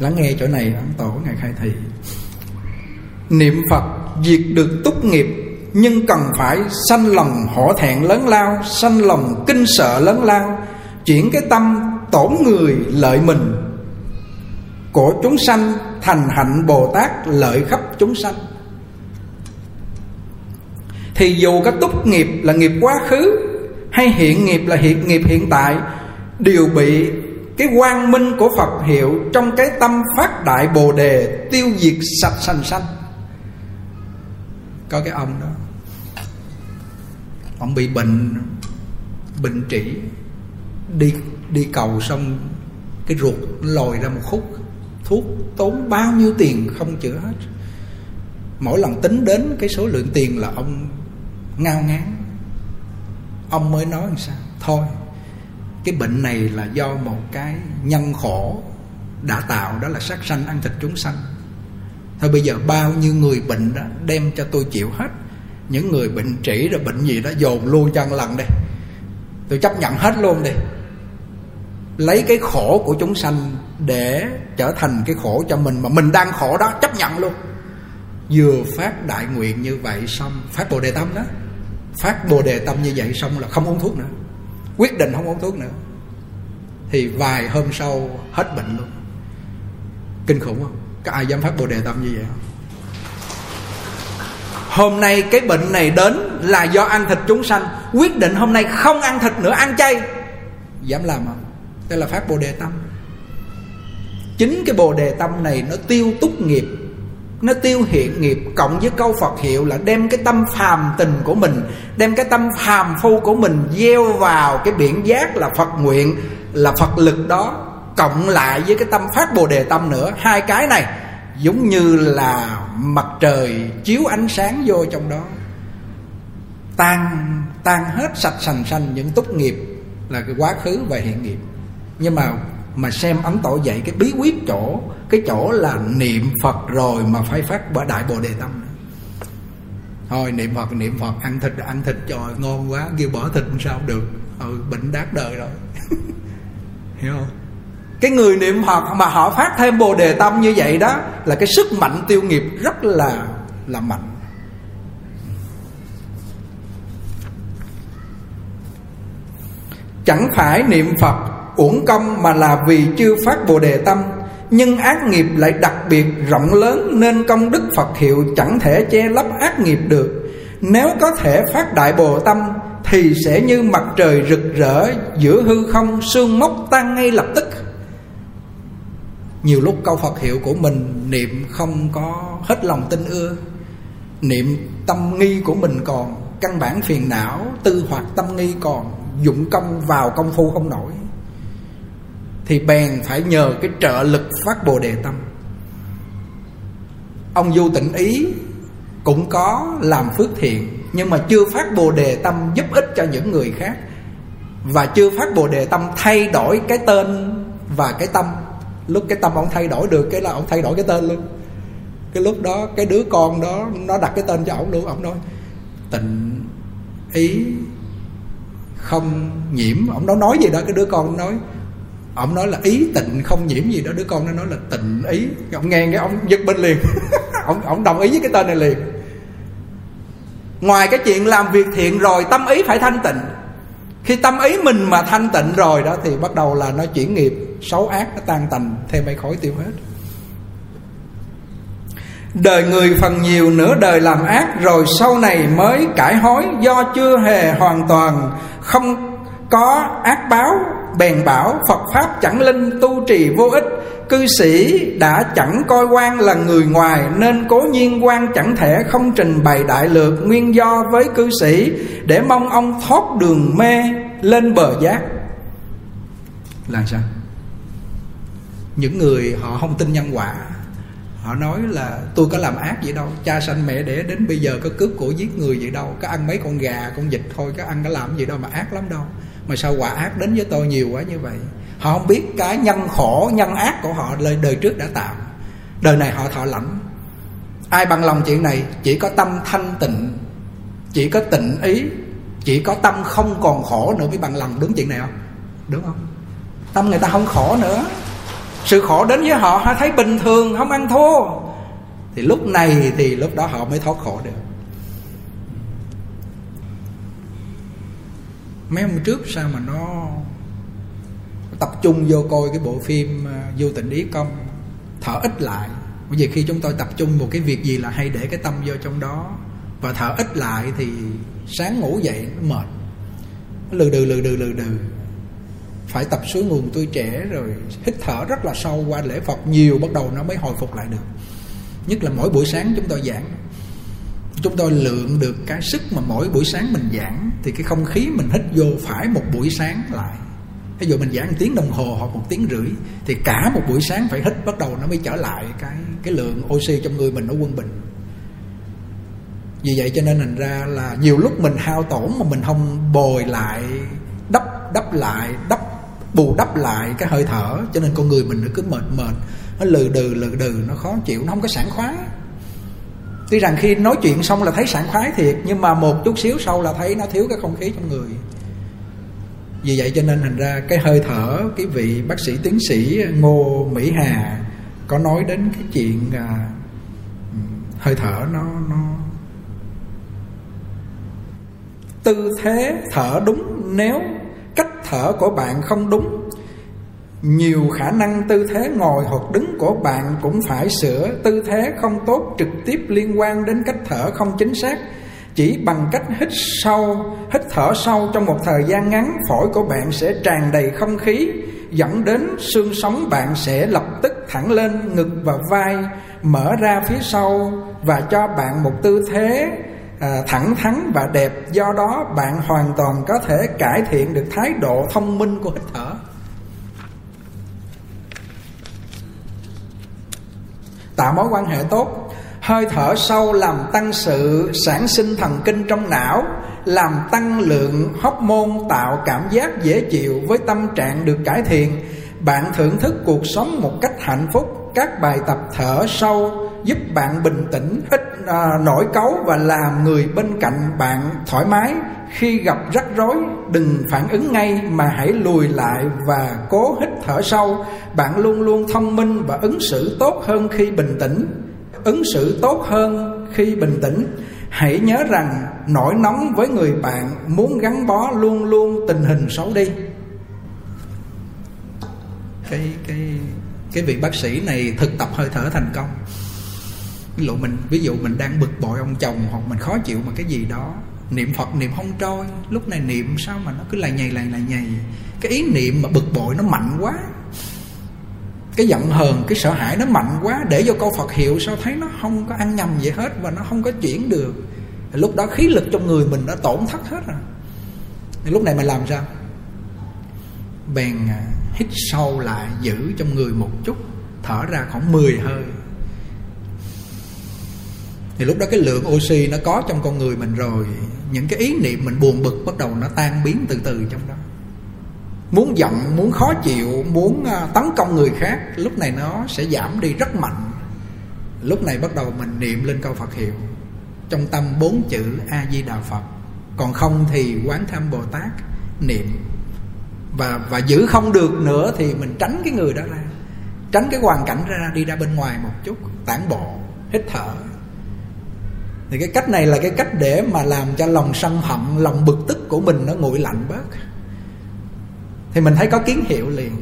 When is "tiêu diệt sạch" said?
31.50-32.36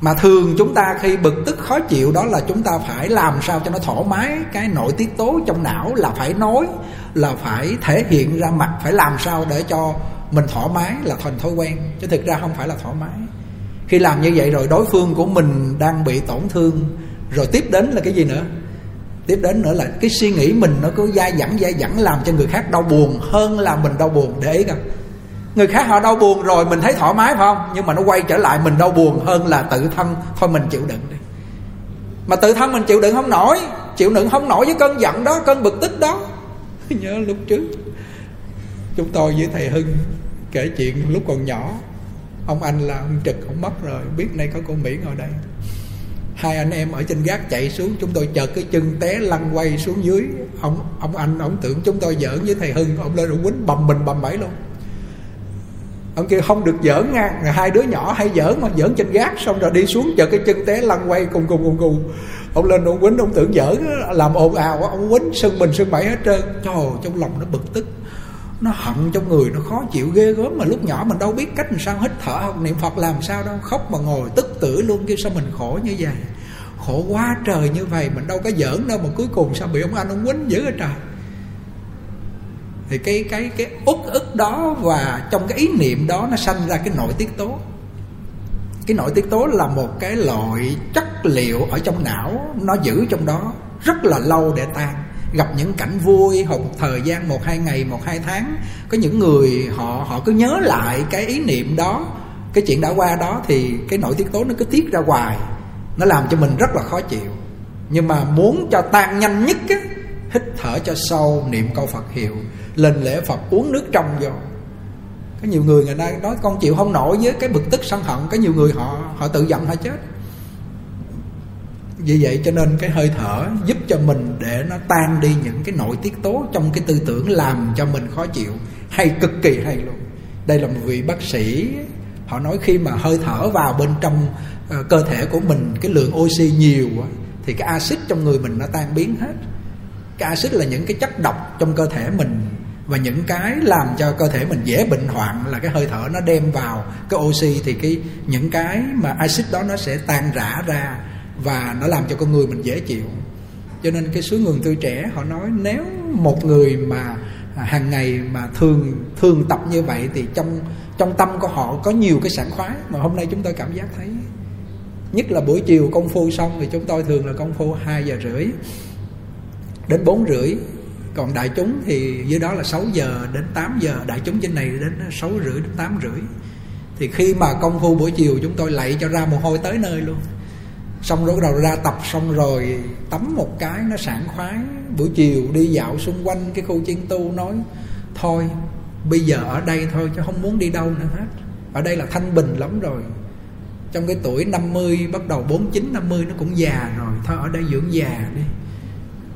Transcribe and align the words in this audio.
Mà 0.00 0.14
thường 0.14 0.54
chúng 0.58 0.74
ta 0.74 0.98
khi 1.00 1.16
bực 1.16 1.34
tức 1.46 1.58
khó 1.58 1.80
chịu 1.80 2.12
đó 2.12 2.24
là 2.24 2.40
chúng 2.48 2.62
ta 2.62 2.70
phải 2.88 3.08
làm 3.08 3.38
sao 3.42 3.60
cho 3.64 3.70
nó 3.70 3.78
thoải 3.78 4.04
mái, 4.08 4.38
cái 4.52 4.68
nội 4.68 4.92
tiết 4.92 5.16
tố 5.16 5.40
trong 5.46 5.62
não 5.62 5.94
là 5.94 6.10
phải 6.10 6.34
nói, 6.34 6.66
là 7.14 7.34
phải 7.42 7.76
thể 7.82 8.04
hiện 8.08 8.38
ra 8.38 8.50
mặt, 8.50 8.70
phải 8.82 8.92
làm 8.92 9.16
sao 9.18 9.44
để 9.50 9.64
cho 9.68 9.94
mình 10.30 10.44
thoải 10.48 10.68
mái 10.74 10.94
là 11.02 11.16
thành 11.22 11.38
thói 11.38 11.52
quen. 11.52 11.78
Chứ 12.00 12.06
thực 12.06 12.26
ra 12.26 12.38
không 12.40 12.54
phải 12.56 12.68
là 12.68 12.74
thoải 12.82 12.94
mái. 13.00 13.18
Khi 13.88 13.98
làm 13.98 14.22
như 14.22 14.32
vậy 14.34 14.50
rồi 14.50 14.66
đối 14.70 14.84
phương 14.86 15.14
của 15.14 15.26
mình 15.26 15.78
đang 15.78 16.04
bị 16.04 16.20
tổn 16.20 16.48
thương, 16.48 16.96
rồi 17.30 17.46
tiếp 17.46 17.64
đến 17.70 17.86
là 17.86 18.00
cái 18.00 18.12
gì 18.12 18.24
nữa? 18.24 18.42
Tiếp 19.26 19.38
đến 19.42 19.62
nữa 19.62 19.72
là 19.72 19.84
cái 20.00 20.10
suy 20.10 20.30
nghĩ 20.30 20.52
mình 20.52 20.76
nó 20.82 20.88
cứ 20.96 21.12
dai 21.14 21.32
dẳng 21.38 21.58
dai 21.60 21.74
dẳng 21.74 22.00
làm 22.00 22.18
cho 22.24 22.32
người 22.32 22.46
khác 22.46 22.70
đau 22.70 22.82
buồn 22.82 23.18
hơn 23.22 23.58
là 23.58 23.76
mình 23.76 23.92
đau 23.98 24.08
buồn, 24.08 24.34
để 24.40 24.52
ý 24.52 24.64
không 24.64 24.78
người 25.54 25.66
khác 25.66 25.86
họ 25.88 26.00
đau 26.00 26.16
buồn 26.16 26.42
rồi 26.42 26.66
mình 26.66 26.80
thấy 26.80 26.92
thoải 26.92 27.14
mái, 27.14 27.34
phải 27.36 27.54
không? 27.54 27.72
Nhưng 27.74 27.86
mà 27.86 27.94
nó 27.94 28.02
quay 28.02 28.22
trở 28.28 28.36
lại 28.36 28.58
mình 28.64 28.78
đau 28.78 28.90
buồn 28.90 29.24
hơn 29.24 29.46
là 29.46 29.62
tự 29.62 29.90
thân. 29.96 30.16
Thôi 30.36 30.48
mình 30.48 30.62
chịu 30.70 30.86
đựng 30.86 31.00
đi. 31.10 31.16
Mà 32.26 32.36
tự 32.36 32.52
thân 32.54 32.72
mình 32.72 32.82
chịu 32.86 33.00
đựng 33.00 33.14
không 33.14 33.30
nổi. 33.30 33.58
Chịu 33.96 34.10
đựng 34.10 34.30
không 34.30 34.48
nổi 34.48 34.66
với 34.66 34.74
cơn 34.74 35.00
giận 35.00 35.24
đó, 35.24 35.40
cơn 35.46 35.62
bực 35.62 35.78
tức 35.80 36.00
đó. 36.00 36.20
Nhớ 36.88 37.18
lúc 37.18 37.36
trước, 37.46 37.62
chúng 38.96 39.08
tôi 39.12 39.34
với 39.38 39.48
thầy 39.52 39.68
hưng 39.68 39.96
kể 40.52 40.70
chuyện 40.76 41.12
lúc 41.12 41.22
còn 41.28 41.44
nhỏ. 41.44 41.70
Ông 42.46 42.62
anh 42.62 42.80
là 42.80 42.98
ông 42.98 43.20
trực, 43.24 43.36
ông 43.48 43.60
mất 43.60 43.82
rồi. 43.82 44.00
Biết 44.16 44.26
nay 44.34 44.50
có 44.54 44.60
cô 44.68 44.74
mỹ 44.74 44.96
ngồi 45.04 45.14
đây 45.14 45.28
hai 46.34 46.56
anh 46.56 46.70
em 46.70 46.92
ở 46.92 47.02
trên 47.02 47.22
gác 47.22 47.50
chạy 47.50 47.70
xuống, 47.70 47.94
chúng 48.00 48.10
tôi 48.14 48.28
chợt 48.34 48.50
cái 48.54 48.64
chân 48.70 48.96
té 49.00 49.18
lăn 49.18 49.50
quay 49.52 49.78
xuống 49.78 50.04
dưới. 50.04 50.24
Ông 50.60 50.78
ông 51.00 51.16
anh, 51.16 51.38
ông 51.38 51.56
tưởng 51.62 51.80
chúng 51.84 51.98
tôi 51.98 52.16
giỡn 52.20 52.44
với 52.44 52.54
thầy 52.54 52.72
hưng, 52.72 52.96
ông 52.96 53.14
lên 53.14 53.30
ông 53.30 53.42
quýnh 53.42 53.66
bầm 53.66 53.86
mình 53.86 54.04
bầm 54.04 54.22
bẫy 54.22 54.38
luôn. 54.38 54.50
Ông 56.16 56.28
kia 56.28 56.40
không 56.40 56.64
được 56.64 56.76
giỡn 56.82 57.12
nha, 57.12 57.40
hai 57.42 57.70
đứa 57.70 57.82
nhỏ 57.82 58.12
hay 58.16 58.30
giỡn 58.36 58.60
mà, 58.60 58.68
giỡn 58.76 58.94
trên 58.94 59.10
gác. 59.12 59.32
Xong 59.38 59.58
rồi 59.58 59.70
đi 59.70 59.86
xuống 59.86 60.14
chờ 60.16 60.26
cái 60.26 60.40
chân 60.46 60.66
té 60.66 60.80
lăn 60.80 61.10
quay 61.10 61.26
cùng 61.26 61.46
cùng 61.48 61.64
cùng 61.64 61.76
cùng. 61.78 62.12
Ông 62.54 62.64
lên 62.64 62.84
ông 62.84 63.00
quýnh, 63.00 63.18
ông 63.18 63.32
tưởng 63.34 63.52
giỡn, 63.54 63.86
làm 64.12 64.34
ồn 64.34 64.54
ào, 64.54 64.82
ông 64.82 65.10
quýnh 65.10 65.34
sưng 65.34 65.58
mình 65.58 65.72
sưng 65.72 65.90
bậy 65.90 66.04
hết 66.04 66.16
trơn. 66.24 66.40
Trời, 66.64 66.86
trong 67.04 67.20
lòng 67.20 67.30
nó 67.38 67.46
bực 67.52 67.72
tức 67.72 67.86
nó 68.64 68.70
hận 68.74 69.10
trong 69.12 69.28
người, 69.28 69.50
nó 69.50 69.60
khó 69.60 69.84
chịu 69.92 70.10
ghê 70.14 70.32
gớm 70.32 70.58
mà 70.58 70.64
lúc 70.64 70.84
nhỏ 70.84 71.04
mình 71.06 71.18
đâu 71.18 71.32
biết 71.32 71.56
cách 71.56 71.66
làm 71.70 71.80
sao 71.80 71.98
hít 72.00 72.10
thở 72.24 72.32
hoặc 72.32 72.56
niệm 72.60 72.74
phật 72.74 72.98
làm 72.98 73.22
sao 73.22 73.42
đâu. 73.42 73.58
Khóc 73.62 73.90
mà 73.92 73.98
ngồi 73.98 74.30
tức 74.36 74.58
tử 74.60 74.82
luôn 74.82 75.06
kia 75.06 75.14
sao 75.22 75.32
mình 75.34 75.50
khổ 75.58 75.78
như 75.82 75.96
vậy? 75.98 76.14
Khổ 76.86 77.04
quá 77.08 77.36
trời 77.46 77.68
như 77.68 77.86
vậy, 77.86 78.10
mình 78.14 78.26
đâu 78.26 78.40
có 78.44 78.50
giỡn 78.56 78.88
đâu 78.88 78.98
mà 78.98 79.08
cuối 79.16 79.26
cùng 79.34 79.54
sao 79.54 79.68
bị 79.68 79.80
ông 79.80 79.94
anh, 79.94 80.08
ông 80.08 80.24
quýnh 80.26 80.50
dữ 80.50 80.64
ở 80.64 80.70
trời? 80.78 80.94
Thì 82.88 82.98
cái 82.98 83.24
cái 83.30 83.50
cái 83.56 83.66
uất 83.86 83.96
ức 84.06 84.34
đó 84.34 84.76
và 84.80 85.28
trong 85.30 85.46
cái 85.48 85.58
ý 85.58 85.68
niệm 85.78 86.06
đó 86.06 86.28
nó 86.30 86.36
sanh 86.36 86.68
ra 86.68 86.76
cái 86.76 86.94
nội 86.96 87.12
tiết 87.18 87.36
tố. 87.36 87.58
Cái 88.86 88.96
nội 88.96 89.10
tiết 89.14 89.30
tố 89.30 89.46
là 89.46 89.66
một 89.66 90.00
cái 90.00 90.16
loại 90.16 90.76
chất 90.94 91.04
liệu 91.22 91.58
ở 91.70 91.78
trong 91.78 92.04
não, 92.04 92.54
nó 92.62 92.76
giữ 92.82 93.06
trong 93.10 93.26
đó 93.26 93.52
rất 93.84 94.04
là 94.04 94.18
lâu 94.18 94.52
để 94.56 94.66
tan 94.74 94.94
gặp 95.34 95.48
những 95.56 95.72
cảnh 95.72 95.98
vui 95.98 96.44
hoặc 96.44 96.60
thời 96.78 97.02
gian 97.02 97.28
một 97.28 97.44
hai 97.44 97.58
ngày, 97.58 97.84
một 97.84 98.04
hai 98.04 98.18
tháng. 98.18 98.56
Có 98.88 98.98
những 98.98 99.18
người 99.18 99.68
họ 99.76 100.04
họ 100.08 100.20
cứ 100.24 100.32
nhớ 100.32 100.58
lại 100.62 101.04
cái 101.10 101.26
ý 101.26 101.40
niệm 101.40 101.76
đó, 101.76 102.06
cái 102.52 102.64
chuyện 102.66 102.80
đã 102.80 102.88
qua 102.96 103.16
đó 103.20 103.42
thì 103.46 103.74
cái 103.88 103.98
nội 103.98 104.14
tiết 104.14 104.32
tố 104.32 104.44
nó 104.44 104.54
cứ 104.58 104.64
tiết 104.64 104.92
ra 104.92 105.00
hoài. 105.06 105.36
Nó 105.96 106.06
làm 106.06 106.24
cho 106.30 106.36
mình 106.36 106.56
rất 106.58 106.70
là 106.74 106.82
khó 106.82 107.00
chịu. 107.00 107.30
Nhưng 107.90 108.08
mà 108.08 108.24
muốn 108.24 108.68
cho 108.70 108.82
tan 108.82 109.18
nhanh 109.18 109.46
nhất 109.46 109.56
á, 109.68 109.76
hít 110.30 110.42
thở 110.62 110.78
cho 110.78 110.94
sâu, 111.08 111.46
niệm 111.50 111.68
câu 111.74 111.86
phật 111.86 112.04
hiệu, 112.12 112.36
lên 112.76 113.02
lễ 113.02 113.20
phật 113.20 113.40
uống 113.50 113.72
nước 113.72 113.84
trong 113.92 114.16
vô. 114.20 114.30
Có 115.42 115.48
nhiều 115.48 115.64
người 115.64 115.84
người 115.84 115.94
ta 115.94 116.10
nói 116.22 116.36
con 116.42 116.58
chịu 116.60 116.74
không 116.76 116.92
nổi 116.92 117.18
với 117.22 117.32
cái 117.32 117.48
bực 117.48 117.70
tức 117.70 117.80
sân 117.84 118.02
hận. 118.02 118.18
Có 118.30 118.36
nhiều 118.36 118.54
người 118.54 118.72
họ 118.72 118.98
họ 119.16 119.28
tự 119.28 119.46
giận 119.48 119.66
họ 119.66 119.74
chết 119.74 119.96
vì 122.04 122.18
vậy 122.22 122.40
cho 122.44 122.50
nên 122.50 122.76
cái 122.78 122.90
hơi 122.90 123.10
thở 123.18 123.46
giúp 123.66 123.76
cho 123.88 123.98
mình 123.98 124.36
để 124.40 124.64
nó 124.68 124.76
tan 124.88 125.20
đi 125.20 125.30
những 125.44 125.62
cái 125.64 125.74
nội 125.78 125.96
tiết 126.02 126.14
tố 126.22 126.46
trong 126.52 126.70
cái 126.74 126.84
tư 126.86 127.02
tưởng 127.06 127.30
làm 127.30 127.72
cho 127.76 127.86
mình 127.86 128.06
khó 128.14 128.26
chịu 128.26 128.52
hay 128.90 129.08
cực 129.20 129.30
kỳ 129.42 129.60
hay 129.64 129.76
luôn. 129.76 129.94
Đây 130.46 130.58
là 130.58 130.66
một 130.66 130.80
vị 130.84 131.02
bác 131.02 131.22
sĩ 131.22 131.68
họ 132.26 132.38
nói 132.40 132.58
khi 132.62 132.78
mà 132.78 132.90
hơi 132.90 133.18
thở 133.24 133.48
vào 133.48 133.72
bên 133.78 133.88
trong 134.00 134.26
uh, 134.80 134.88
cơ 134.88 135.04
thể 135.10 135.26
của 135.26 135.40
mình 135.40 135.74
cái 135.80 135.92
lượng 135.92 136.16
oxy 136.16 136.52
nhiều 136.58 136.88
quá 136.96 137.06
thì 137.46 137.52
cái 137.52 137.68
axit 137.68 137.98
trong 138.08 138.24
người 138.24 138.38
mình 138.38 138.58
nó 138.58 138.66
tan 138.72 138.94
biến 138.94 139.16
hết. 139.20 139.32
Cái 140.18 140.28
axit 140.28 140.52
là 140.52 140.64
những 140.64 140.86
cái 140.86 140.96
chất 141.00 141.20
độc 141.20 141.56
trong 141.58 141.74
cơ 141.74 141.86
thể 141.86 142.10
mình 142.10 142.40
và 142.86 142.96
những 142.96 143.22
cái 143.26 143.56
làm 143.62 143.88
cho 143.98 144.12
cơ 144.12 144.28
thể 144.28 144.44
mình 144.44 144.60
dễ 144.64 144.86
bệnh 144.86 145.08
hoạn 145.08 145.44
là 145.50 145.58
cái 145.58 145.70
hơi 145.70 145.86
thở 145.90 146.08
nó 146.12 146.20
đem 146.20 146.52
vào 146.52 146.84
cái 147.10 147.20
oxy 147.20 147.60
thì 147.64 147.72
cái 147.72 148.00
những 148.26 148.50
cái 148.50 148.82
mà 148.94 149.16
axit 149.18 149.46
đó 149.52 149.62
nó 149.62 149.76
sẽ 149.76 149.98
tan 150.06 150.30
rã 150.34 150.62
ra 150.66 150.98
và 151.42 151.76
nó 151.80 151.86
làm 151.86 152.04
cho 152.08 152.16
con 152.16 152.32
người 152.32 152.46
mình 152.46 152.62
dễ 152.62 152.80
chịu. 152.80 153.04
Cho 153.82 153.90
nên 153.90 154.08
cái 154.12 154.22
số 154.22 154.38
người 154.38 154.54
tươi 154.62 154.76
trẻ, 154.76 155.10
họ 155.14 155.24
nói 155.24 155.48
nếu 155.62 155.84
một 156.12 156.44
người 156.44 156.76
mà 156.76 157.16
hàng 157.56 157.90
ngày 157.90 158.20
mà 158.32 158.48
thường 158.54 159.04
thường 159.20 159.44
tập 159.48 159.60
như 159.70 159.82
vậy 159.82 160.08
thì 160.14 160.24
trong 160.34 160.60
trong 160.98 161.14
tâm 161.18 161.28
của 161.40 161.48
họ 161.48 161.80
có 161.84 161.90
nhiều 161.90 162.20
cái 162.22 162.30
sảng 162.30 162.50
khoái. 162.50 162.70
Mà 162.88 162.98
hôm 162.98 163.16
nay 163.16 163.26
chúng 163.30 163.42
tôi 163.42 163.52
cảm 163.52 163.74
giác 163.74 163.86
thấy, 163.96 164.08
nhất 165.12 165.30
là 165.30 165.40
buổi 165.40 165.60
chiều 165.60 165.90
công 165.92 166.08
phu 166.08 166.30
xong 166.30 166.58
thì 166.60 166.68
chúng 166.72 166.84
tôi 166.86 167.02
thường 167.02 167.26
là 167.26 167.32
công 167.32 167.54
phu 167.54 167.72
2 167.72 168.04
giờ 168.04 168.16
rưỡi 168.22 168.46
đến 169.88 170.04
4 170.04 170.24
rưỡi. 170.28 170.56
Còn 171.14 171.34
đại 171.34 171.50
chúng 171.56 171.82
thì 171.86 172.24
dưới 172.26 172.40
đó 172.40 172.52
là 172.52 172.62
6 172.62 172.84
giờ 172.92 173.26
đến 173.34 173.44
8 173.54 173.78
giờ. 173.80 173.96
Đại 174.06 174.20
chúng 174.24 174.40
trên 174.40 174.54
này 174.54 174.68
đến 174.68 174.92
6 175.10 175.30
rưỡi 175.44 175.54
đến 175.54 175.72
8 175.76 175.98
rưỡi. 176.02 176.20
Thì 176.98 177.08
khi 177.08 177.34
mà 177.34 177.46
công 177.60 177.80
phu 177.80 177.94
buổi 177.94 178.10
chiều 178.10 178.38
chúng 178.42 178.52
tôi 178.56 178.70
lạy 178.70 178.96
cho 179.00 179.08
ra 179.08 179.26
mồ 179.26 179.38
hôi 179.38 179.58
tới 179.58 179.78
nơi 179.78 180.00
luôn 180.00 180.16
xong 181.04 181.26
rồi 181.26 181.40
đầu 181.42 181.56
ra 181.56 181.76
tập 181.76 181.98
xong 182.12 182.32
rồi 182.32 182.78
tắm 183.10 183.34
một 183.36 183.58
cái, 183.58 183.80
nó 183.90 183.96
sảng 183.96 184.24
khoái. 184.36 184.54
Buổi 184.98 185.10
chiều 185.14 185.42
đi 185.52 185.66
dạo 185.66 185.98
xung 185.98 186.28
quanh 186.28 186.50
cái 186.54 186.64
khu 186.64 186.84
chiên 186.86 186.96
tu 187.08 187.32
nói, 187.32 187.54
thôi, 188.14 188.44
bây 189.10 189.20
giờ 189.20 189.36
ở 189.36 189.60
đây 189.60 189.88
thôi 189.92 190.10
chứ 190.16 190.22
không 190.26 190.42
muốn 190.42 190.58
đi 190.58 190.70
đâu 190.70 190.90
nữa 190.90 191.06
hết. 191.18 191.26
Ở 191.72 191.82
đây 191.82 191.96
là 191.96 192.06
thanh 192.06 192.34
bình 192.34 192.56
lắm 192.58 192.80
rồi. 192.80 193.02
Trong 193.92 194.06
cái 194.06 194.16
tuổi 194.22 194.44
50 194.44 195.08
bắt 195.12 195.28
đầu 195.28 195.42
49 195.48 195.92
50 195.92 196.24
nó 196.28 196.34
cũng 196.38 196.58
già 196.58 196.90
rồi. 196.98 197.12
Thôi, 197.24 197.36
ở 197.40 197.48
đây 197.48 197.62
dưỡng 197.70 197.94
già 197.94 198.30
đi. 198.36 198.42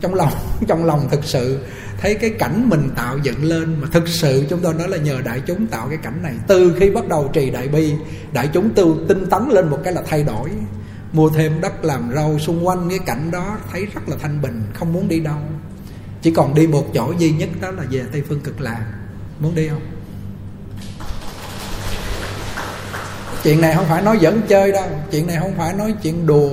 Trong 0.00 0.14
lòng 0.14 0.32
trong 0.68 0.84
lòng 0.84 1.08
thực 1.10 1.24
sự 1.24 1.58
thấy 2.00 2.14
cái 2.14 2.30
cảnh 2.30 2.68
mình 2.68 2.90
tạo 2.96 3.18
dựng 3.18 3.44
lên 3.44 3.80
mà 3.80 3.88
thực 3.92 4.08
sự 4.08 4.46
chúng 4.50 4.60
tôi 4.60 4.74
nói 4.74 4.88
là 4.88 4.96
nhờ 4.96 5.20
đại 5.24 5.42
chúng 5.46 5.66
tạo 5.66 5.88
cái 5.88 5.98
cảnh 6.02 6.22
này. 6.22 6.34
Từ 6.46 6.76
khi 6.80 6.90
bắt 6.90 7.08
đầu 7.08 7.30
trì 7.32 7.50
đại 7.50 7.68
bi, 7.68 7.92
đại 8.32 8.48
chúng 8.52 8.70
tu 8.74 8.96
tinh 9.08 9.26
tấn 9.30 9.48
lên 9.48 9.68
một 9.68 9.78
cái 9.84 9.92
là 9.92 10.02
thay 10.06 10.22
đổi 10.22 10.50
mua 11.18 11.30
thêm 11.30 11.60
đất 11.60 11.84
làm 11.84 12.10
rau 12.14 12.38
xung 12.38 12.66
quanh 12.66 12.88
cái 12.88 12.98
cảnh 12.98 13.30
đó, 13.30 13.56
thấy 13.72 13.86
rất 13.86 14.08
là 14.08 14.16
thanh 14.20 14.42
bình, 14.42 14.62
không 14.74 14.92
muốn 14.92 15.08
đi 15.08 15.20
đâu. 15.20 15.38
Chỉ 16.22 16.30
còn 16.30 16.54
đi 16.54 16.66
một 16.66 16.86
chỗ 16.94 17.12
duy 17.18 17.30
nhất 17.30 17.48
đó 17.60 17.70
là 17.70 17.82
về 17.90 18.04
tây 18.12 18.22
phương 18.28 18.40
cực 18.40 18.60
lạc. 18.60 18.86
Muốn 19.40 19.54
đi 19.54 19.68
không? 19.68 19.82
Chuyện 23.42 23.60
này 23.60 23.74
không 23.74 23.84
phải 23.88 24.02
nói 24.02 24.18
dẫn 24.20 24.40
chơi 24.48 24.72
đâu. 24.72 24.88
Chuyện 25.10 25.26
này 25.26 25.36
không 25.40 25.54
phải 25.56 25.74
nói 25.74 25.94
chuyện 26.02 26.26
đùa 26.26 26.50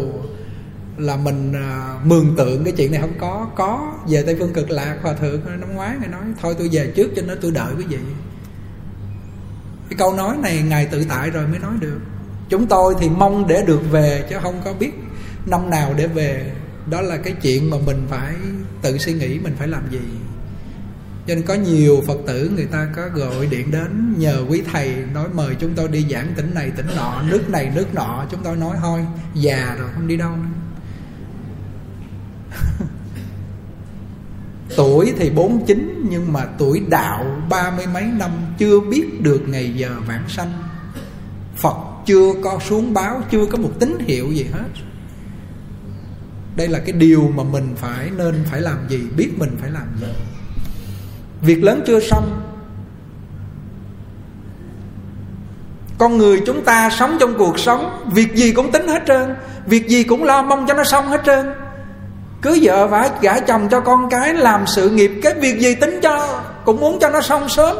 là 0.97 1.15
mình 1.15 1.53
à, 1.53 1.99
mường 2.03 2.35
tượng. 2.37 2.63
Cái 2.63 2.73
chuyện 2.77 2.91
này 2.91 3.01
không 3.01 3.19
có. 3.19 3.47
Có 3.55 3.93
về 4.07 4.23
tây 4.25 4.35
phương 4.39 4.53
cực 4.53 4.69
lạc, 4.69 4.97
hòa 5.01 5.13
thượng 5.13 5.41
năm 5.45 5.75
ngoái 5.75 5.95
ngài 5.99 6.09
nói, 6.09 6.21
thôi 6.41 6.55
tôi 6.57 6.69
về 6.71 6.93
trước 6.95 7.11
cho 7.15 7.21
nó 7.27 7.33
tôi 7.41 7.51
đợi 7.51 7.73
cái 7.79 7.89
gì 7.89 7.97
cái 9.89 9.97
câu 9.97 10.13
nói 10.13 10.37
này 10.37 10.61
ngài 10.61 10.85
tự 10.85 11.05
tại 11.09 11.29
rồi 11.29 11.47
mới 11.47 11.59
nói 11.59 11.73
được 11.79 11.99
chúng 12.49 12.67
tôi 12.67 12.95
thì 12.99 13.09
mong 13.09 13.47
để 13.47 13.63
được 13.67 13.81
về, 13.91 14.25
chứ 14.29 14.35
không 14.41 14.61
có 14.65 14.73
biết 14.73 14.91
năm 15.45 15.69
nào 15.69 15.93
để 15.97 16.07
về. 16.07 16.51
Đó 16.89 17.01
là 17.01 17.17
cái 17.17 17.33
chuyện 17.41 17.69
mà 17.69 17.77
mình 17.85 18.07
phải 18.09 18.33
tự 18.81 18.97
suy 18.97 19.13
nghĩ 19.13 19.39
mình 19.39 19.55
phải 19.57 19.67
làm 19.67 19.83
gì. 19.91 19.99
Cho 21.27 21.35
nên 21.35 21.45
có 21.45 21.53
nhiều 21.53 22.03
phật 22.07 22.17
tử 22.27 22.51
người 22.55 22.65
ta 22.65 22.87
có 22.95 23.07
gọi 23.13 23.45
điện 23.45 23.71
đến 23.71 24.15
nhờ 24.17 24.43
quý 24.49 24.61
thầy 24.71 24.95
nói 25.13 25.27
mời 25.33 25.55
chúng 25.59 25.73
tôi 25.75 25.87
đi 25.87 26.05
giảng 26.11 26.33
tỉnh 26.35 26.53
này, 26.53 26.71
tỉnh 26.77 26.87
nọ, 26.95 27.21
nước 27.29 27.49
này, 27.49 27.71
nước 27.75 27.93
nọ. 27.93 28.25
Chúng 28.31 28.43
tôi 28.43 28.55
nói, 28.55 28.77
thôi, 28.81 29.05
già 29.33 29.75
rồi, 29.79 29.89
không 29.93 30.07
đi 30.07 30.17
đâu. 30.17 30.31
Nữa 30.31 30.45
tuổi 34.77 35.13
thì 35.17 35.29
49 35.29 36.05
nhưng 36.09 36.33
mà 36.33 36.45
tuổi 36.57 36.81
đạo 36.87 37.25
ba 37.49 37.71
mươi 37.71 37.87
mấy 37.93 38.03
năm 38.03 38.31
chưa 38.57 38.79
biết 38.79 39.21
được 39.21 39.41
ngày 39.47 39.73
giờ 39.75 39.89
vãng 40.07 40.29
sanh. 40.29 40.53
Phật 41.55 41.77
chưa 42.05 42.33
có 42.43 42.59
xuống 42.59 42.93
báo, 42.93 43.21
chưa 43.31 43.45
có 43.45 43.57
một 43.57 43.71
tín 43.79 43.97
hiệu 43.99 44.31
gì 44.31 44.45
hết. 44.53 44.69
Đây 46.55 46.67
là 46.67 46.79
cái 46.79 46.91
điều 46.91 47.31
mà 47.35 47.43
mình 47.43 47.73
phải 47.75 48.09
nên 48.17 48.43
phải 48.51 48.61
làm 48.61 48.77
gì, 48.89 49.01
biết 49.17 49.29
mình 49.37 49.57
phải 49.61 49.71
làm 49.71 49.87
gì. 50.01 50.07
Việc 51.41 51.63
lớn 51.63 51.83
chưa 51.87 51.99
xong. 51.99 52.41
Con 55.97 56.17
người 56.17 56.41
chúng 56.45 56.63
ta 56.63 56.89
sống 56.89 57.17
trong 57.19 57.37
cuộc 57.37 57.59
sống, 57.59 58.09
việc 58.13 58.35
gì 58.35 58.51
cũng 58.51 58.71
tính 58.71 58.87
hết 58.87 59.03
trơn, 59.07 59.35
việc 59.65 59.87
gì 59.87 60.03
cũng 60.03 60.23
lo 60.23 60.41
mong 60.41 60.65
cho 60.67 60.73
nó 60.73 60.83
xong 60.83 61.07
hết 61.07 61.21
trơn. 61.25 61.45
Cứ 62.41 62.59
vợ 62.61 62.87
vả 62.87 63.09
gả 63.21 63.39
chồng 63.39 63.67
cho 63.71 63.79
con 63.79 64.09
cái 64.09 64.33
làm 64.33 64.63
sự 64.67 64.89
nghiệp, 64.89 65.11
cái 65.23 65.33
việc 65.33 65.59
gì 65.59 65.75
tính 65.75 65.99
cho, 66.03 66.41
cũng 66.65 66.79
muốn 66.79 66.99
cho 66.99 67.09
nó 67.09 67.21
xong 67.21 67.49
sớm 67.49 67.77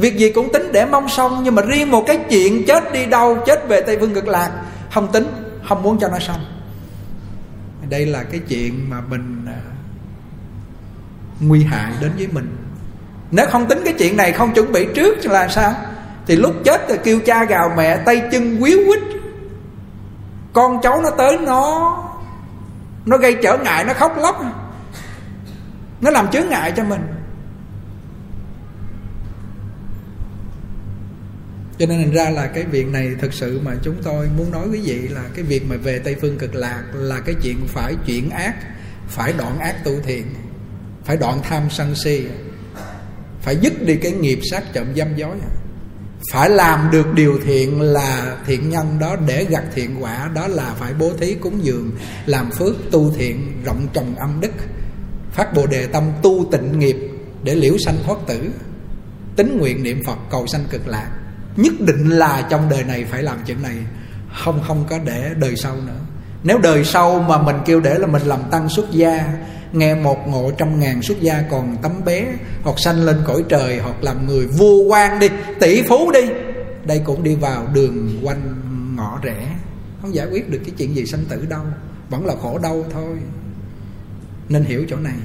việc 0.00 0.18
gì 0.18 0.32
cũng 0.32 0.52
tính 0.52 0.72
để 0.72 0.86
mong 0.86 1.08
xong, 1.08 1.40
nhưng 1.44 1.54
mà 1.54 1.62
riêng 1.62 1.90
một 1.90 2.04
cái 2.06 2.18
chuyện 2.30 2.64
chết 2.66 2.92
đi 2.92 3.06
đâu, 3.06 3.38
chết 3.46 3.68
về 3.68 3.80
tây 3.80 3.96
phương 4.00 4.14
cực 4.14 4.28
lạc, 4.28 4.50
không 4.92 5.12
tính, 5.12 5.26
không 5.68 5.82
muốn 5.82 5.98
cho 6.00 6.08
nó 6.08 6.18
xong. 6.18 6.44
Đây 7.88 8.06
là 8.06 8.22
cái 8.22 8.40
chuyện 8.48 8.90
mà 8.90 9.00
mình 9.08 9.46
à, 9.46 9.60
nguy 11.40 11.64
hại 11.64 11.92
đến 12.00 12.10
với 12.16 12.26
mình. 12.32 12.56
Nếu 13.30 13.46
không 13.50 13.68
tính 13.68 13.78
cái 13.84 13.94
chuyện 13.98 14.16
này, 14.16 14.32
không 14.32 14.54
chuẩn 14.54 14.72
bị 14.72 14.86
trước 14.94 15.26
là 15.26 15.48
sao? 15.48 15.74
Thì 16.26 16.36
lúc 16.36 16.54
chết 16.64 16.80
thì 16.88 16.94
kêu 17.04 17.20
cha 17.26 17.44
gào 17.44 17.72
mẹ, 17.76 17.96
tay 17.96 18.22
chân 18.32 18.60
quýu 18.60 18.78
quýt. 18.86 19.02
Con 20.52 20.80
cháu 20.82 21.02
nó 21.02 21.10
tới, 21.10 21.38
nó 21.38 21.96
nó 23.06 23.16
gây 23.16 23.36
trở 23.42 23.58
ngại, 23.58 23.84
nó 23.84 23.92
khóc 23.94 24.18
lóc. 24.18 24.44
Nó 26.00 26.10
làm 26.10 26.30
chướng 26.30 26.48
ngại 26.48 26.72
cho 26.76 26.84
mình. 26.84 27.00
Cho 31.80 31.86
nên 31.86 31.98
thành 31.98 32.12
ra 32.12 32.30
là 32.30 32.46
cái 32.46 32.64
việc 32.64 32.86
này 32.86 33.10
thực 33.20 33.34
sự 33.34 33.60
mà 33.64 33.74
chúng 33.82 33.96
tôi 34.02 34.28
muốn 34.36 34.50
nói 34.50 34.68
quý 34.72 34.80
vị 34.80 35.08
là 35.08 35.24
cái 35.34 35.44
việc 35.44 35.62
mà 35.68 35.76
về 35.76 35.98
tây 35.98 36.16
phương 36.20 36.38
cực 36.38 36.54
lạc 36.54 36.84
là 36.94 37.20
cái 37.20 37.34
chuyện 37.42 37.56
phải 37.66 37.94
chuyển 38.06 38.30
ác, 38.30 38.54
phải 39.08 39.32
đoạn 39.38 39.58
ác 39.58 39.84
tu 39.84 39.92
thiện, 40.04 40.26
phải 41.04 41.16
đoạn 41.16 41.40
tham 41.42 41.62
sân 41.70 41.94
si, 41.94 42.26
phải 43.42 43.56
dứt 43.56 43.86
đi 43.86 43.96
cái 43.96 44.12
nghiệp 44.12 44.38
sát 44.50 44.64
trộm 44.72 44.86
dâm 44.96 45.16
dối. 45.16 45.36
Phải 46.32 46.50
làm 46.50 46.90
được 46.92 47.14
điều 47.14 47.38
thiện 47.44 47.80
là 47.80 48.36
thiện 48.46 48.70
nhân 48.70 48.98
đó 49.00 49.16
để 49.26 49.44
gặt 49.44 49.64
thiện 49.74 50.02
quả, 50.02 50.30
đó 50.34 50.48
là 50.48 50.74
phải 50.78 50.94
bố 50.94 51.12
thí 51.20 51.34
cúng 51.34 51.64
dường, 51.64 51.90
làm 52.26 52.50
phước 52.50 52.76
tu 52.90 53.12
thiện, 53.14 53.62
rộng 53.64 53.88
trồng 53.92 54.14
âm 54.16 54.40
đức, 54.40 54.52
phát 55.32 55.54
bồ 55.54 55.66
đề 55.66 55.86
tâm 55.86 56.04
tu 56.22 56.48
tịnh 56.52 56.78
nghiệp 56.78 56.96
để 57.44 57.54
liễu 57.54 57.78
sanh 57.78 57.96
thoát 58.04 58.18
tử. 58.26 58.50
Tính 59.36 59.58
nguyện 59.58 59.82
niệm 59.82 60.02
phật 60.06 60.18
cầu 60.30 60.46
sanh 60.46 60.64
cực 60.70 60.88
lạc 60.88 61.19
nhất 61.56 61.72
định 61.80 62.08
là 62.08 62.46
trong 62.50 62.68
đời 62.68 62.84
này 62.84 63.04
phải 63.04 63.22
làm 63.22 63.38
chuyện 63.46 63.62
này. 63.62 63.76
Không 64.44 64.60
không 64.66 64.84
có 64.90 64.98
để 65.04 65.30
đời 65.40 65.56
sau 65.56 65.76
nữa. 65.76 66.00
Nếu 66.44 66.58
đời 66.58 66.84
sau 66.84 67.24
mà 67.28 67.42
mình 67.42 67.56
kêu 67.66 67.80
để 67.80 67.98
là 67.98 68.06
mình 68.06 68.22
làm 68.22 68.40
tăng 68.50 68.68
xuất 68.68 68.90
gia, 68.90 69.32
nghe 69.72 69.94
một 69.94 70.28
ngộ 70.28 70.50
trăm 70.58 70.80
ngàn 70.80 71.02
xuất 71.02 71.20
gia 71.20 71.42
còn 71.50 71.76
tấm 71.82 71.92
bé, 72.04 72.26
hoặc 72.62 72.78
sanh 72.78 73.04
lên 73.04 73.16
cõi 73.26 73.44
trời, 73.48 73.78
hoặc 73.78 73.96
làm 74.02 74.26
người 74.26 74.46
vua 74.46 74.82
quan 74.82 75.18
đi, 75.18 75.28
tỷ 75.60 75.82
phú 75.82 76.10
đi, 76.12 76.20
đây 76.84 76.98
cũng 77.04 77.22
đi 77.22 77.34
vào 77.34 77.66
đường 77.72 78.20
quanh 78.22 78.54
ngõ 78.96 79.18
rẽ. 79.22 79.56
Không 80.02 80.14
giải 80.14 80.26
quyết 80.30 80.50
được 80.50 80.60
cái 80.64 80.74
chuyện 80.78 80.96
gì 80.96 81.06
sanh 81.06 81.24
tử 81.24 81.46
đâu, 81.48 81.62
vẫn 82.10 82.26
là 82.26 82.34
khổ 82.42 82.58
đau 82.58 82.84
thôi. 82.92 83.16
Nên 84.48 84.64
hiểu 84.64 84.84
chỗ 84.90 84.96
này. 84.96 85.16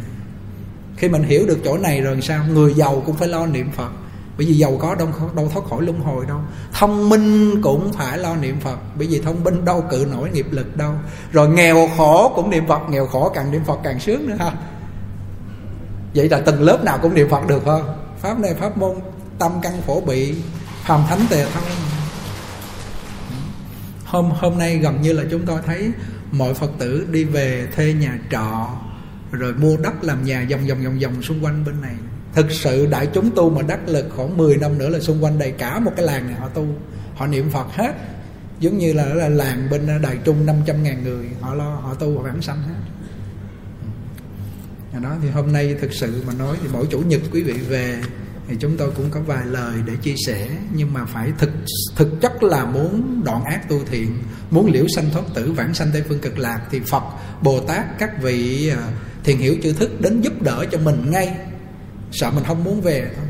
Khi 0.97 1.09
mình 1.09 1.23
hiểu 1.23 1.45
được 1.47 1.57
chỗ 1.65 1.77
này 1.77 2.01
rồi 2.01 2.21
sao, 2.21 2.45
người 2.53 2.73
giàu 2.73 3.03
cũng 3.05 3.15
phải 3.15 3.27
lo 3.27 3.45
niệm 3.45 3.71
phật 3.71 3.89
bởi 4.37 4.47
vì 4.47 4.53
giàu 4.53 4.77
có 4.81 4.95
đâu 4.95 5.07
đâu 5.35 5.49
thoát 5.53 5.65
khỏi 5.69 5.81
luân 5.81 5.99
hồi 5.99 6.25
đâu. 6.25 6.39
Thông 6.73 7.09
minh 7.09 7.61
cũng 7.61 7.93
phải 7.93 8.17
lo 8.17 8.35
niệm 8.35 8.59
phật. 8.59 8.77
Bởi 8.97 9.07
vì 9.07 9.19
thông 9.19 9.43
minh 9.43 9.65
đâu 9.65 9.83
cự 9.89 10.07
nổi 10.11 10.29
nghiệp 10.29 10.47
lực 10.51 10.77
đâu. 10.77 10.93
Rồi 11.31 11.49
nghèo 11.49 11.89
khổ 11.97 12.33
cũng 12.35 12.49
niệm 12.49 12.67
phật. 12.67 12.81
Nghèo 12.89 13.07
khổ 13.07 13.31
càng 13.35 13.51
niệm 13.51 13.63
phật 13.65 13.79
càng 13.83 13.99
sướng 13.99 14.27
nữa 14.27 14.35
ha. 14.39 14.51
Vậy 16.15 16.29
là 16.29 16.41
từng 16.45 16.61
lớp 16.61 16.83
nào 16.83 16.99
cũng 17.01 17.13
niệm 17.13 17.29
phật 17.29 17.47
được 17.47 17.61
không? 17.65 17.97
Pháp 18.21 18.39
này 18.39 18.53
pháp 18.53 18.77
môn, 18.77 18.95
tâm 19.39 19.51
căn 19.61 19.81
phổ 19.81 20.01
bị, 20.01 20.35
phàm 20.83 21.03
thánh 21.09 21.19
tề 21.29 21.45
thông 21.53 21.63
hôm 24.05 24.31
hôm 24.39 24.57
nay 24.57 24.77
gần 24.77 25.01
như 25.01 25.13
là 25.13 25.23
chúng 25.31 25.45
tôi 25.45 25.59
thấy 25.65 25.91
mọi 26.31 26.53
phật 26.53 26.71
tử 26.79 27.07
đi 27.11 27.23
về 27.23 27.67
thuê 27.75 27.93
nhà 27.93 28.19
trọ, 28.31 28.67
rồi 29.31 29.53
mua 29.53 29.77
đất 29.77 30.03
làm 30.03 30.25
nhà 30.25 30.45
vòng 30.49 30.67
vòng 30.67 30.83
vòng 30.83 30.99
vòng 30.99 31.21
xung 31.21 31.43
quanh 31.43 31.65
bên 31.65 31.81
này 31.81 31.95
thực 32.35 32.51
sự 32.51 32.85
đại 32.85 33.07
chúng 33.13 33.31
tu 33.35 33.49
mà 33.49 33.61
đắc 33.61 33.79
lực 33.87 34.05
khoảng 34.15 34.37
10 34.37 34.57
năm 34.57 34.77
nữa 34.77 34.89
là 34.89 34.99
xung 34.99 35.23
quanh 35.23 35.39
đầy 35.39 35.51
cả 35.51 35.79
một 35.79 35.91
cái 35.95 36.05
làng 36.05 36.27
này 36.27 36.35
họ 36.35 36.49
tu 36.49 36.67
họ 37.15 37.27
niệm 37.27 37.49
phật 37.49 37.67
hết. 37.71 37.95
Giống 38.59 38.77
như 38.77 38.93
là, 38.93 39.05
là 39.05 39.29
làng 39.29 39.67
bên 39.71 39.87
đài 40.01 40.17
trung 40.23 40.45
500 40.45 40.83
ngàn 40.83 41.03
người 41.03 41.25
họ 41.41 41.55
lo 41.55 41.75
họ 41.75 41.93
tu 41.93 42.17
họ 42.17 42.23
vãng 42.23 42.41
sanh 42.41 42.63
hết. 42.63 42.75
Đó 45.03 45.15
thì 45.21 45.29
hôm 45.29 45.51
nay 45.51 45.75
thực 45.81 45.93
sự 45.93 46.23
mà 46.27 46.33
nói 46.33 46.57
thì 46.61 46.67
mỗi 46.73 46.87
chủ 46.89 46.99
nhật 46.99 47.21
quý 47.31 47.43
vị 47.43 47.53
về 47.53 48.01
thì 48.47 48.55
chúng 48.59 48.77
tôi 48.77 48.91
cũng 48.95 49.09
có 49.11 49.19
vài 49.19 49.45
lời 49.45 49.73
để 49.85 49.93
chia 50.01 50.15
sẻ. 50.25 50.47
Nhưng 50.75 50.93
mà 50.93 51.05
phải 51.05 51.31
thực 51.37 51.49
thực 51.95 52.21
chất 52.21 52.43
là 52.43 52.65
muốn 52.65 53.21
đoạn 53.25 53.43
ác 53.43 53.69
tu 53.69 53.79
thiện 53.85 54.17
muốn 54.51 54.71
liễu 54.71 54.85
sanh 54.95 55.09
thoát 55.11 55.23
tử 55.33 55.51
vãng 55.51 55.73
sanh 55.73 55.89
tây 55.93 56.03
phương 56.09 56.19
cực 56.19 56.39
lạc 56.39 56.59
thì 56.71 56.79
phật 56.79 57.03
bồ 57.41 57.59
tát 57.59 57.85
các 57.99 58.21
vị 58.21 58.69
à, 58.69 58.87
thiền 59.23 59.37
hiểu 59.37 59.55
chữ 59.63 59.73
thức 59.73 60.01
đến 60.01 60.21
giúp 60.21 60.41
đỡ 60.41 60.65
cho 60.71 60.77
mình 60.77 61.11
ngay 61.11 61.37
sợ 62.19 62.31
mình 62.31 62.43
không 62.43 62.63
muốn 62.63 62.81
về. 62.81 63.11
thôi 63.15 63.24